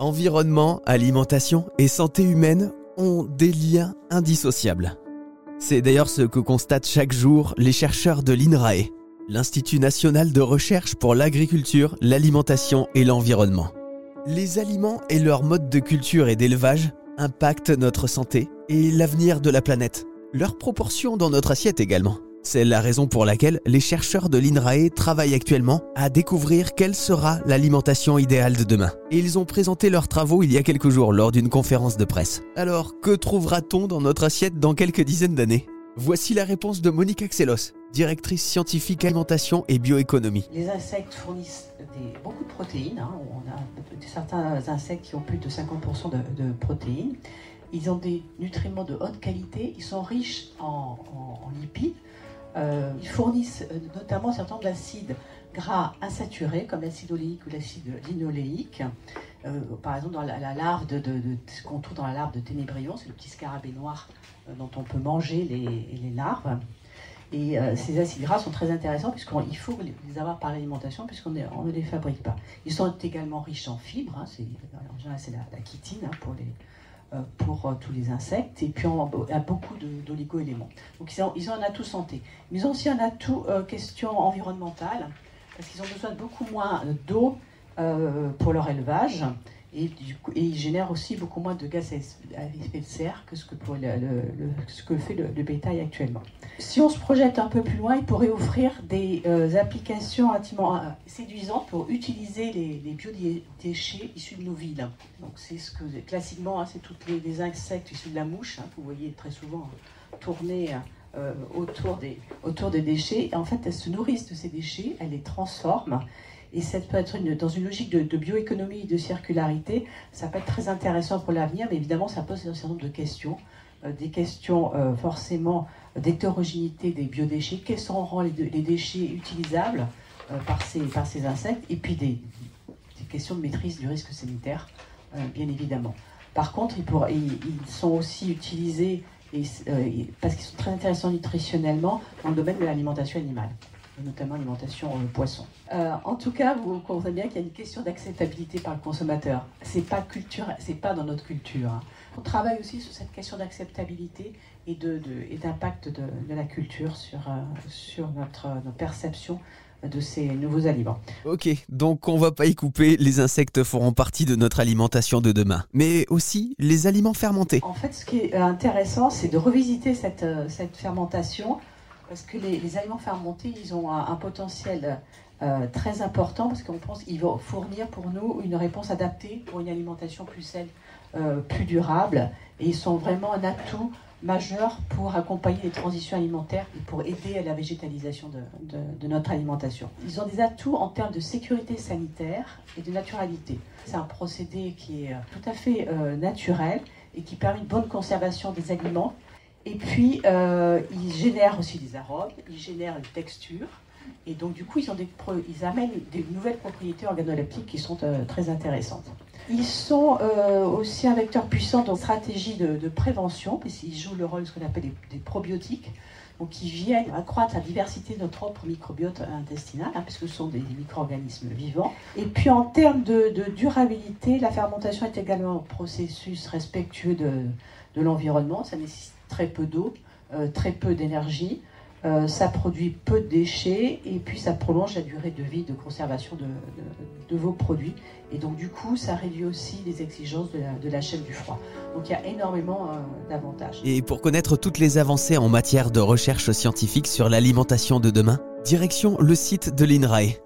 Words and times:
Environnement, 0.00 0.82
alimentation 0.86 1.66
et 1.78 1.86
santé 1.86 2.24
humaine 2.24 2.72
ont 2.96 3.22
des 3.22 3.52
liens 3.52 3.94
indissociables. 4.10 4.98
C'est 5.60 5.82
d'ailleurs 5.82 6.08
ce 6.08 6.22
que 6.22 6.40
constatent 6.40 6.86
chaque 6.86 7.12
jour 7.12 7.54
les 7.56 7.70
chercheurs 7.70 8.24
de 8.24 8.32
l'INRAE, 8.32 8.90
l'Institut 9.28 9.78
national 9.78 10.32
de 10.32 10.40
recherche 10.40 10.96
pour 10.96 11.14
l'agriculture, 11.14 11.96
l'alimentation 12.00 12.88
et 12.96 13.04
l'environnement. 13.04 13.68
Les 14.26 14.58
aliments 14.58 15.00
et 15.08 15.20
leur 15.20 15.44
mode 15.44 15.70
de 15.70 15.78
culture 15.78 16.28
et 16.28 16.36
d'élevage 16.36 16.92
impactent 17.16 17.70
notre 17.70 18.08
santé 18.08 18.48
et 18.68 18.90
l'avenir 18.90 19.40
de 19.40 19.50
la 19.50 19.62
planète, 19.62 20.06
leur 20.32 20.58
proportion 20.58 21.16
dans 21.16 21.30
notre 21.30 21.52
assiette 21.52 21.78
également. 21.78 22.18
C'est 22.46 22.64
la 22.64 22.82
raison 22.82 23.06
pour 23.06 23.24
laquelle 23.24 23.58
les 23.64 23.80
chercheurs 23.80 24.28
de 24.28 24.36
l'INRAE 24.36 24.90
travaillent 24.94 25.34
actuellement 25.34 25.80
à 25.96 26.10
découvrir 26.10 26.74
quelle 26.74 26.94
sera 26.94 27.38
l'alimentation 27.46 28.18
idéale 28.18 28.54
de 28.54 28.64
demain. 28.64 28.92
Et 29.10 29.18
ils 29.18 29.38
ont 29.38 29.46
présenté 29.46 29.88
leurs 29.88 30.08
travaux 30.08 30.42
il 30.42 30.52
y 30.52 30.58
a 30.58 30.62
quelques 30.62 30.90
jours 30.90 31.14
lors 31.14 31.32
d'une 31.32 31.48
conférence 31.48 31.96
de 31.96 32.04
presse. 32.04 32.42
Alors, 32.54 33.00
que 33.00 33.16
trouvera-t-on 33.16 33.86
dans 33.86 34.02
notre 34.02 34.24
assiette 34.24 34.60
dans 34.60 34.74
quelques 34.74 35.00
dizaines 35.00 35.34
d'années? 35.34 35.66
Voici 35.96 36.34
la 36.34 36.44
réponse 36.44 36.82
de 36.82 36.90
Monique 36.90 37.22
Axelos, 37.22 37.72
directrice 37.94 38.44
scientifique 38.44 39.06
alimentation 39.06 39.64
et 39.68 39.78
bioéconomie. 39.78 40.44
Les 40.52 40.68
insectes 40.68 41.14
fournissent 41.14 41.70
beaucoup 42.22 42.44
de 42.44 42.48
protéines. 42.50 42.98
Hein. 42.98 43.10
On 43.32 43.50
a 43.50 43.56
certains 44.06 44.68
insectes 44.68 45.06
qui 45.06 45.14
ont 45.14 45.22
plus 45.22 45.38
de 45.38 45.48
50% 45.48 46.10
de, 46.10 46.52
protéines. 46.60 47.14
Ils 47.72 47.90
ont 47.90 47.96
des 47.96 48.22
nutriments 48.38 48.84
de 48.84 48.94
haute 48.94 49.18
qualité. 49.18 49.72
Ils 49.78 49.82
sont 49.82 50.02
riches 50.02 50.48
en 50.60 50.98
lipides. 51.58 51.94
Euh, 52.56 52.92
ils 53.00 53.08
fournissent 53.08 53.64
euh, 53.70 53.78
notamment 53.94 54.28
un 54.28 54.32
certain 54.32 54.54
nombre 54.54 54.68
gras 55.52 55.94
insaturés, 56.00 56.66
comme 56.66 56.82
l'acide 56.82 57.12
oléique 57.12 57.46
ou 57.46 57.50
l'acide 57.50 57.92
linoléique. 58.08 58.82
Euh, 59.44 59.60
par 59.82 59.96
exemple, 59.96 60.14
dans 60.14 60.22
la, 60.22 60.54
larve 60.54 60.86
de, 60.86 61.00
ce 61.46 61.62
qu'on 61.62 61.78
trouve 61.78 61.96
dans 61.96 62.06
la 62.06 62.14
larve 62.14 62.32
de 62.32 62.40
ténébrion, 62.40 62.96
c'est 62.96 63.08
le 63.08 63.14
petit 63.14 63.28
scarabée 63.28 63.72
noir 63.72 64.08
dont 64.58 64.70
on 64.76 64.82
peut 64.82 64.98
manger 64.98 65.44
les, 65.44 66.10
larves. 66.10 66.58
Et 67.32 67.56
ces 67.76 67.98
acides 67.98 68.22
gras 68.22 68.38
sont 68.38 68.50
très 68.50 68.70
intéressants 68.70 69.10
puisqu'il 69.10 69.56
faut 69.56 69.78
les 69.82 70.18
avoir 70.18 70.38
par 70.38 70.50
l'alimentation 70.50 71.06
puisqu'on 71.06 71.30
ne 71.30 71.70
les 71.70 71.82
fabrique 71.82 72.22
pas. 72.22 72.36
Ils 72.66 72.72
sont 72.72 72.92
également 73.02 73.40
riches 73.40 73.68
en 73.68 73.76
fibres, 73.76 74.16
hein, 74.18 74.24
c'est 74.26 75.30
la, 75.30 75.38
la, 75.52 75.64
chitine 75.64 75.98
hein, 76.04 76.10
pour 76.20 76.34
les, 76.34 76.46
pour 77.38 77.66
euh, 77.66 77.74
tous 77.80 77.92
les 77.92 78.10
insectes, 78.10 78.62
et 78.62 78.68
puis 78.68 78.86
on 78.86 79.04
a 79.04 79.38
beaucoup 79.38 79.74
d'oligo-éléments. 80.06 80.68
Donc 80.98 81.16
ils 81.16 81.22
ont, 81.22 81.32
ils 81.36 81.50
ont, 81.50 81.54
un 81.54 81.62
atout 81.62 81.84
santé. 81.84 82.22
Mais 82.50 82.58
ils 82.58 82.66
ont 82.66 82.70
aussi 82.70 82.88
un 82.88 82.98
atout 82.98 83.44
euh, 83.48 83.62
question 83.62 84.18
environnementale, 84.18 85.08
parce 85.56 85.68
qu'ils 85.68 85.80
ont 85.80 85.86
besoin 85.92 86.10
de 86.10 86.16
beaucoup 86.16 86.46
moins 86.50 86.82
d'eau 87.06 87.38
pour 88.38 88.52
leur 88.52 88.68
élevage, 88.68 89.24
et, 89.76 89.88
du 89.88 90.14
coup, 90.14 90.30
ils 90.36 90.54
génèrent 90.54 90.92
aussi 90.92 91.16
beaucoup 91.16 91.40
moins 91.40 91.56
de 91.56 91.66
gaz 91.66 91.92
à 91.92 92.44
effet 92.44 92.78
de 92.78 92.84
serre 92.84 93.24
que 93.26 93.34
ce 93.34 93.44
que, 93.44 94.96
fait 94.96 95.14
le, 95.14 95.42
bétail 95.42 95.80
actuellement. 95.80 96.22
Si 96.60 96.80
on 96.80 96.88
se 96.88 96.98
projette 96.98 97.40
un 97.40 97.48
peu 97.48 97.60
plus 97.62 97.78
loin, 97.78 97.96
il 97.96 98.04
pourrait 98.04 98.28
offrir 98.28 98.70
des 98.88 99.22
applications 99.60 100.32
intimement 100.32 100.80
séduisantes 101.06 101.66
pour 101.66 101.90
utiliser 101.90 102.52
les, 102.52 102.92
biodéchets 102.92 104.10
issus 104.14 104.36
de 104.36 104.44
nos 104.44 104.54
villes. 104.54 104.88
Donc 105.20 105.32
c'est 105.34 105.58
ce 105.58 105.72
que 105.72 105.82
classiquement, 106.06 106.60
hein, 106.60 106.66
c'est 106.66 106.80
tous 106.80 106.94
les, 107.08 107.40
insectes 107.40 107.90
issus 107.90 108.10
de 108.10 108.14
la 108.14 108.24
mouche, 108.24 108.60
hein, 108.60 108.66
vous 108.76 108.84
voyez 108.84 109.10
très 109.10 109.32
souvent 109.32 109.68
tourner 110.20 110.70
euh, 111.16 111.32
autour, 111.54 111.96
des, 111.96 112.18
autour 112.42 112.70
des 112.70 112.82
déchets. 112.82 113.28
Et 113.32 113.36
en 113.36 113.44
fait, 113.44 113.58
elles 113.66 113.72
se 113.72 113.90
nourrissent 113.90 114.28
de 114.28 114.34
ces 114.34 114.48
déchets, 114.48 114.96
elles 115.00 115.10
les 115.10 115.20
transforment 115.20 116.00
et 116.54 116.60
ça 116.60 116.78
peut 116.80 116.96
être 116.96 117.18
dans 117.36 117.48
une 117.48 117.64
logique 117.64 117.90
de, 117.90 118.16
bioéconomie 118.16 118.82
et 118.82 118.86
de 118.86 118.96
circularité, 118.96 119.86
ça 120.12 120.28
peut 120.28 120.38
être 120.38 120.46
très 120.46 120.68
intéressant 120.68 121.18
pour 121.18 121.32
l'avenir, 121.32 121.66
mais 121.70 121.76
évidemment, 121.76 122.08
ça 122.08 122.22
pose 122.22 122.46
un 122.46 122.54
certain 122.54 122.68
nombre 122.68 122.82
de 122.82 122.88
questions. 122.88 123.36
Euh, 123.84 123.92
des 123.92 124.08
questions 124.08 124.74
euh, 124.74 124.94
forcément 124.94 125.66
d'hétérogénéité 125.96 126.92
des 126.92 127.02
biodéchets. 127.02 127.58
Quels 127.64 127.78
seront 127.78 128.20
les, 128.20 128.30
déchets 128.30 129.04
utilisables 129.04 129.86
euh, 130.30 130.38
par, 130.46 130.62
ces, 130.62 130.80
par 130.80 131.06
ces 131.06 131.26
insectes? 131.26 131.64
Et 131.70 131.76
puis 131.76 131.96
des, 131.96 132.18
questions 133.10 133.34
de 133.34 133.42
maîtrise 133.42 133.78
du 133.78 133.86
risque 133.86 134.12
sanitaire, 134.12 134.68
bien 135.34 135.46
évidemment. 135.46 135.94
Par 136.32 136.50
contre, 136.50 136.74
ils, 136.78 137.14
ils, 137.14 137.70
sont 137.70 137.90
aussi 137.90 138.32
utilisés 138.32 139.04
parce 140.20 140.34
qu'ils 140.34 140.44
sont 140.44 140.56
très 140.56 140.72
intéressants 140.72 141.10
nutritionnellement 141.10 142.02
dans 142.24 142.30
le 142.30 142.34
domaine 142.34 142.58
de 142.58 142.64
l'alimentation 142.64 143.20
animale 143.20 143.50
notamment 144.02 144.34
l'alimentation 144.34 144.88
euh, 144.94 145.06
poisson. 145.12 145.46
Euh, 145.72 145.92
en 146.04 146.16
tout 146.16 146.32
cas, 146.32 146.54
vous 146.54 146.80
comprenez 146.80 147.14
bien 147.14 147.24
qu'il 147.24 147.36
y 147.36 147.38
a 147.38 147.42
une 147.42 147.52
question 147.52 147.82
d'acceptabilité 147.82 148.58
par 148.60 148.74
le 148.74 148.80
consommateur. 148.80 149.44
C'est 149.62 149.86
pas 149.86 150.02
culture, 150.02 150.46
c'est 150.58 150.74
pas 150.74 150.94
dans 150.94 151.04
notre 151.04 151.24
culture. 151.24 151.70
Hein. 151.70 151.80
On 152.18 152.20
travaille 152.20 152.58
aussi 152.58 152.80
sur 152.80 152.92
cette 152.92 153.12
question 153.12 153.36
d'acceptabilité 153.36 154.32
et 154.66 154.74
de, 154.74 155.00
et 155.30 155.36
d'impact 155.36 155.88
de, 155.88 156.02
de, 156.28 156.34
la 156.34 156.44
culture 156.44 156.96
sur 156.96 157.18
euh, 157.28 157.42
sur 157.68 158.08
notre, 158.12 158.48
notre 158.64 158.76
perception 158.76 159.38
de 159.82 160.00
ces 160.00 160.28
nouveaux 160.28 160.66
aliments. 160.66 160.98
Ok, 161.26 161.46
donc 161.68 162.08
on 162.08 162.16
va 162.16 162.32
pas 162.32 162.46
y 162.46 162.54
couper, 162.54 162.96
les 162.96 163.20
insectes 163.20 163.62
feront 163.64 163.92
partie 163.92 164.24
de 164.24 164.34
notre 164.34 164.60
alimentation 164.60 165.20
de 165.20 165.30
demain, 165.30 165.64
mais 165.74 166.06
aussi 166.08 166.54
les 166.58 166.86
aliments 166.86 167.12
fermentés. 167.12 167.60
En 167.62 167.74
fait, 167.74 167.92
ce 167.92 168.06
qui 168.06 168.20
est 168.20 168.34
intéressant, 168.34 169.10
c'est 169.10 169.28
de 169.28 169.36
revisiter 169.36 169.94
cette, 169.94 170.24
cette 170.48 170.78
fermentation 170.78 171.58
parce 172.14 172.26
que 172.26 172.38
les, 172.38 172.78
aliments 172.78 172.98
fermentés, 172.98 173.52
ils 173.60 173.74
ont 173.74 173.90
un, 173.90 174.14
potentiel 174.14 175.00
euh, 175.42 175.66
très 175.72 176.00
important 176.00 176.46
parce 176.46 176.62
qu'on 176.62 176.78
pense 176.78 177.02
qu'ils 177.02 177.18
vont 177.18 177.38
fournir 177.38 177.88
pour 177.88 178.08
nous 178.08 178.40
une 178.44 178.54
réponse 178.54 178.92
adaptée 178.92 179.42
pour 179.46 179.58
une 179.58 179.68
alimentation 179.68 180.24
plus 180.24 180.42
saine, 180.42 180.68
euh, 181.16 181.40
plus 181.40 181.64
durable. 181.64 182.30
Et 182.60 182.66
ils 182.66 182.74
sont 182.76 182.98
vraiment 182.98 183.32
un 183.32 183.42
atout 183.42 183.90
majeur 184.22 184.78
pour 184.90 185.16
accompagner 185.16 185.58
les 185.64 185.70
transitions 185.70 186.16
alimentaires 186.16 186.66
et 186.76 186.82
pour 186.82 187.02
aider 187.02 187.36
à 187.36 187.42
la 187.42 187.52
végétalisation 187.52 188.30
de, 188.62 189.08
notre 189.08 189.32
alimentation. 189.32 189.90
Ils 190.06 190.20
ont 190.20 190.26
des 190.26 190.40
atouts 190.40 190.76
en 190.76 190.90
termes 190.90 191.12
de 191.12 191.18
sécurité 191.18 191.76
sanitaire 191.76 192.60
et 192.78 192.82
de 192.82 192.92
naturalité. 192.92 193.58
C'est 193.86 193.96
un 193.96 194.02
procédé 194.02 194.76
qui 194.78 195.06
est 195.06 195.16
tout 195.32 195.50
à 195.50 195.52
fait 195.52 195.88
euh, 195.88 196.14
naturel 196.14 196.80
et 197.16 197.22
qui 197.22 197.34
permet 197.34 197.58
une 197.58 197.66
bonne 197.66 197.88
conservation 197.88 198.52
des 198.52 198.70
aliments 198.70 199.14
et 199.66 199.74
puis, 199.74 200.20
euh, 200.24 200.80
ils 200.92 201.12
génèrent 201.12 201.58
aussi 201.58 201.78
des 201.78 201.96
arômes, 201.96 202.30
ils 202.50 202.58
génèrent 202.58 202.96
une 202.96 203.12
texture. 203.14 203.66
Et 204.26 204.34
donc, 204.34 204.52
du 204.52 204.64
coup, 204.64 204.78
ils, 204.78 204.90
des, 204.94 205.64
amènent 205.64 205.90
des 206.12 206.24
nouvelles 206.30 206.58
propriétés 206.58 207.06
organoleptiques 207.06 207.66
qui 207.66 207.78
sont 207.78 207.98
euh, 208.02 208.24
très 208.26 208.50
intéressantes. 208.50 209.06
Ils 209.48 209.64
sont 209.64 210.18
euh, 210.20 210.64
aussi 210.64 211.06
un 211.06 211.14
vecteur 211.14 211.46
puissant 211.46 211.82
dans 211.82 211.96
stratégie 211.96 212.56
de, 212.56 212.88
prévention, 212.88 213.56
puisqu'ils 213.56 213.96
jouent 213.96 214.14
le 214.16 214.26
rôle 214.26 214.42
de 214.42 214.46
ce 214.46 214.52
qu'on 214.52 214.64
appelle 214.64 214.90
des, 215.10 215.18
probiotiques, 215.18 215.90
donc 216.38 216.50
qui 216.50 216.68
viennent 216.68 217.10
accroître 217.14 217.54
la 217.54 217.60
diversité 217.60 218.14
de 218.14 218.20
notre 218.20 218.36
propre 218.38 218.66
microbiote 218.66 219.22
intestinal, 219.22 219.90
hein, 219.94 220.02
puisque 220.02 220.28
ce 220.28 220.34
sont 220.34 220.48
des, 220.48 220.60
micro-organismes 220.60 221.48
vivants. 221.48 221.92
Et 222.16 222.24
puis, 222.24 222.50
en 222.50 222.62
termes 222.62 223.02
de, 223.02 223.30
de, 223.34 223.50
durabilité, 223.50 224.38
la 224.38 224.50
fermentation 224.50 225.06
est 225.06 225.16
également 225.16 225.56
un 225.56 225.74
processus 225.74 226.46
respectueux 226.46 227.14
de, 227.14 227.46
de 227.94 228.02
l'environnement. 228.02 228.64
Ça 228.64 228.76
nécessite 228.76 229.13
très 229.28 229.46
peu 229.46 229.66
d'eau, 229.66 229.94
euh, 230.34 230.48
très 230.48 230.72
peu 230.72 230.94
d'énergie. 230.94 231.60
Euh, 232.04 232.28
ça 232.28 232.48
produit 232.48 232.90
peu 232.90 233.20
de 233.20 233.26
déchets 233.26 234.00
et 234.04 234.18
puis 234.18 234.38
ça 234.38 234.52
prolonge 234.52 234.94
la 234.94 235.00
durée 235.00 235.30
de 235.30 235.42
vie 235.42 235.62
de 235.62 235.72
conservation 235.72 236.36
de, 236.36 237.36
vos 237.36 237.52
produits. 237.52 237.94
Et 238.30 238.36
donc 238.36 238.56
du 238.56 238.68
coup, 238.68 238.96
ça 238.96 239.14
réduit 239.14 239.44
aussi 239.44 239.78
les 239.86 240.02
exigences 240.02 240.48
de 240.52 240.90
la, 240.90 241.00
chaîne 241.00 241.22
du 241.22 241.32
froid. 241.32 241.58
Donc 241.94 242.08
il 242.08 242.12
y 242.12 242.14
a 242.14 242.26
énormément 242.26 242.90
euh, 242.90 243.30
d'avantages. 243.30 243.80
Et 243.84 244.02
pour 244.02 244.20
connaître 244.20 244.56
toutes 244.56 244.78
les 244.78 244.98
avancées 244.98 245.38
en 245.38 245.48
matière 245.48 245.90
de 245.90 246.00
recherche 246.00 246.50
scientifique 246.52 247.06
sur 247.06 247.30
l'alimentation 247.30 248.00
de 248.00 248.10
demain, 248.10 248.38
direction 248.64 249.16
le 249.18 249.34
site 249.34 249.74
de 249.74 249.84
l'INRAE 249.86 250.43